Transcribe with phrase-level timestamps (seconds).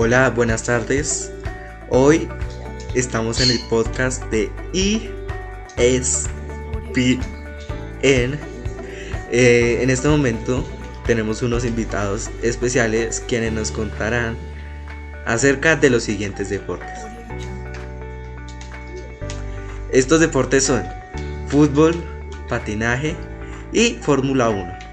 [0.00, 1.32] Hola, buenas tardes.
[1.88, 2.28] Hoy
[2.94, 4.48] estamos en el podcast de
[5.76, 6.28] ESPN.
[9.32, 10.64] Eh, en este momento
[11.04, 14.36] tenemos unos invitados especiales quienes nos contarán
[15.26, 17.00] acerca de los siguientes deportes.
[19.90, 20.84] Estos deportes son
[21.48, 21.96] fútbol,
[22.48, 23.16] patinaje
[23.72, 24.87] y Fórmula 1.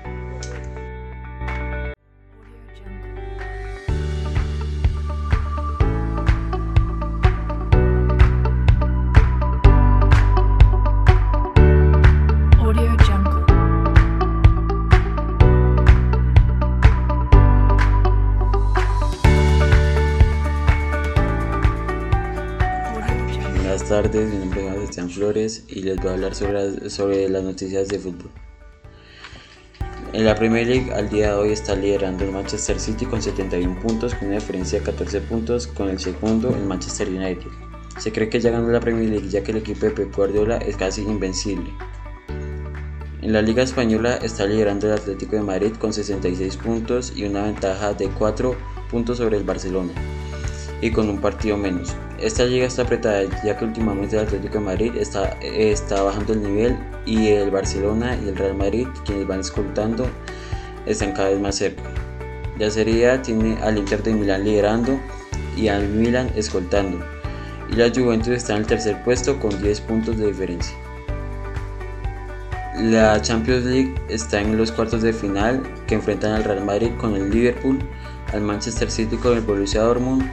[24.02, 27.88] Tardes, mi nombre es Sebastián Flores y les voy a hablar sobre, sobre las noticias
[27.88, 28.30] de fútbol.
[30.12, 33.80] En la Premier League al día de hoy está liderando el Manchester City con 71
[33.80, 37.48] puntos, con una diferencia de 14 puntos con el segundo, el Manchester United.
[37.98, 40.58] Se cree que ya ganó la Premier League ya que el equipo de Pep Guardiola
[40.58, 41.72] es casi invencible.
[43.22, 47.44] En la Liga Española está liderando el Atlético de Madrid con 66 puntos y una
[47.44, 48.58] ventaja de 4
[48.92, 49.94] puntos sobre el Barcelona
[50.82, 51.96] y con un partido menos.
[52.26, 56.42] Esta liga está apretada ya que últimamente el Atlético de Madrid está, está bajando el
[56.42, 60.08] nivel y el Barcelona y el Real Madrid, quienes van escoltando,
[60.88, 61.84] están cada vez más cerca.
[62.58, 65.00] Ya sería tiene al Inter de Milán liderando
[65.56, 66.98] y al Milan escoltando.
[67.70, 70.76] Y la Juventus está en el tercer puesto con 10 puntos de diferencia.
[72.82, 77.16] La Champions League está en los cuartos de final que enfrentan al Real Madrid con
[77.16, 77.78] el Liverpool,
[78.34, 80.28] al Manchester City con el Borussia Dortmund,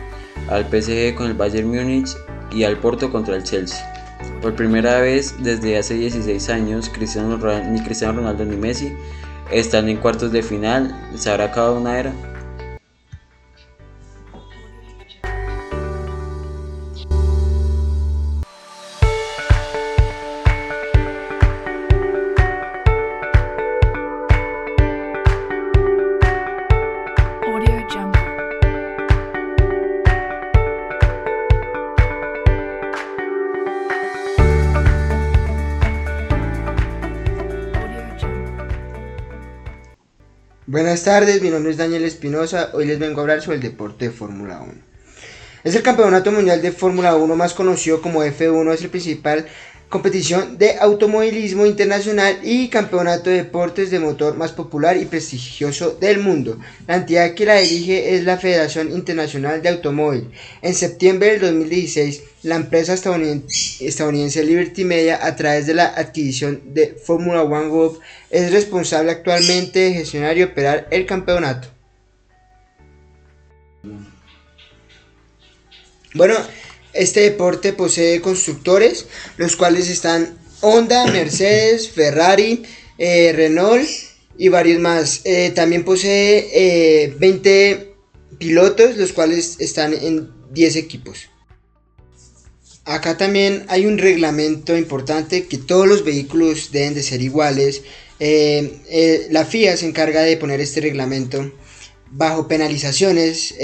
[0.48, 2.16] al PSG con el Bayern Múnich
[2.50, 3.88] y al Porto contra el Chelsea.
[4.40, 7.38] Por primera vez desde hace 16 años, Cristiano
[7.70, 8.92] ni Cristiano Ronaldo ni Messi
[9.50, 10.94] están en cuartos de final.
[11.14, 12.12] ¿Se habrá acabado una era?
[40.72, 42.70] Buenas tardes, mi nombre es Daniel Espinosa.
[42.72, 44.72] Hoy les vengo a hablar sobre el deporte de Fórmula 1.
[45.64, 49.46] Es el campeonato mundial de Fórmula 1 más conocido como F1, es el principal
[49.92, 56.18] competición de automovilismo internacional y campeonato de deportes de motor más popular y prestigioso del
[56.18, 56.58] mundo.
[56.86, 60.30] La entidad que la dirige es la Federación Internacional de Automóvil.
[60.62, 66.94] En septiembre del 2016, la empresa estadounidense Liberty Media, a través de la adquisición de
[66.94, 71.68] Formula One Group, es responsable actualmente de gestionar y operar el campeonato.
[76.14, 76.36] Bueno,
[76.94, 82.62] este deporte posee constructores, los cuales están Honda, Mercedes, Ferrari,
[82.96, 83.88] eh, Renault
[84.38, 85.20] y varios más.
[85.24, 87.94] Eh, también posee 20 eh,
[88.38, 91.28] pilotos, los cuales están en 10 equipos.
[92.84, 97.82] Acá también hay un reglamento importante que todos los vehículos deben de ser iguales.
[98.18, 101.52] la FIA se encarga de poner este reglamento
[102.10, 103.54] bajo penalizaciones,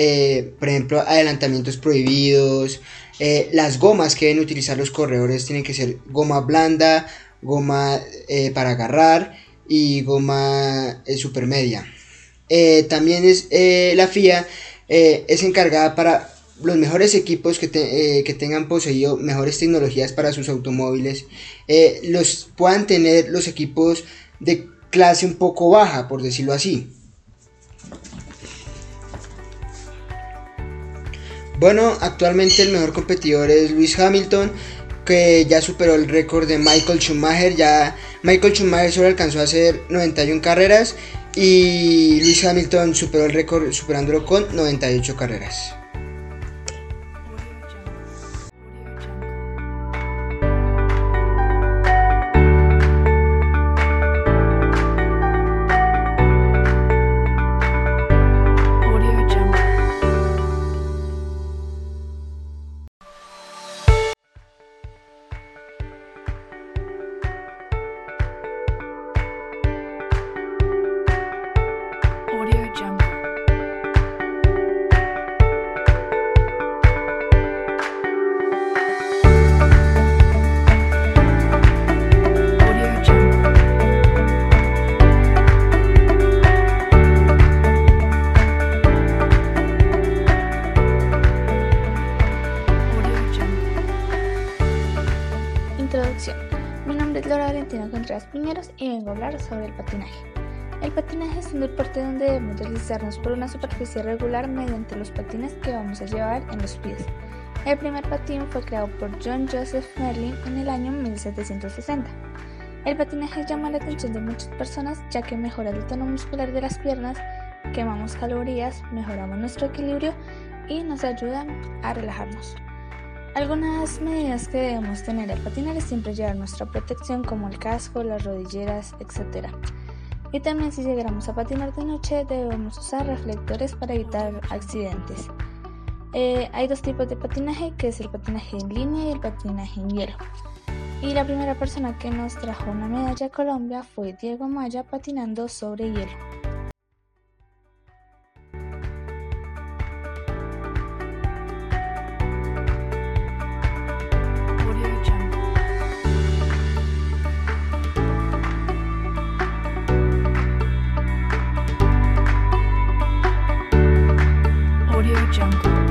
[0.58, 2.80] por ejemplo, adelantamientos prohibidos,
[3.18, 7.06] eh, las gomas que deben utilizar los corredores tienen que ser goma blanda,
[7.42, 9.36] goma eh, para agarrar
[9.68, 11.86] y goma eh, supermedia.
[12.88, 13.48] también es
[13.94, 14.46] la FIA
[14.88, 16.32] es encargada para
[16.62, 21.26] los mejores equipos que, que, tengan poseído mejores tecnologías para sus automóviles
[22.04, 24.04] los puedan tener los equipos
[24.40, 26.88] de clase un poco baja por decirlo así
[31.58, 34.52] Bueno, actualmente el mejor competidor es Luis Hamilton,
[35.04, 37.56] que ya superó el récord de Michael Schumacher.
[37.56, 40.94] Ya Michael Schumacher solo alcanzó a hacer 91 carreras
[41.34, 45.77] y Luis Hamilton superó el récord superándolo con 98 carreras.
[97.28, 100.24] Nicolás Piñeros y vengo a hablar sobre el patinaje.
[100.80, 105.52] El patinaje es un deporte donde debemos deslizarnos por una superficie regular mediante los patines
[105.62, 107.04] que vamos a llevar en los pies.
[107.66, 112.08] El primer patín fue creado por John Joseph Merlin en el año 1760.
[112.86, 116.62] El patinaje llama la atención de muchas personas ya que mejora el tono muscular de
[116.62, 117.18] las piernas,
[117.74, 120.14] quemamos calorías, mejoramos nuestro equilibrio
[120.66, 121.44] y nos ayuda
[121.82, 122.56] a relajarnos.
[123.38, 128.02] Algunas medidas que debemos tener al patinar es siempre llevar nuestra protección como el casco,
[128.02, 129.46] las rodilleras, etc.
[130.32, 135.28] Y también si llegáramos a patinar de noche debemos usar reflectores para evitar accidentes.
[136.14, 139.82] Eh, hay dos tipos de patinaje, que es el patinaje en línea y el patinaje
[139.82, 140.16] en hielo.
[141.00, 145.46] Y la primera persona que nos trajo una medalla a Colombia fue Diego Maya patinando
[145.46, 146.27] sobre hielo.
[165.30, 165.87] 掌控。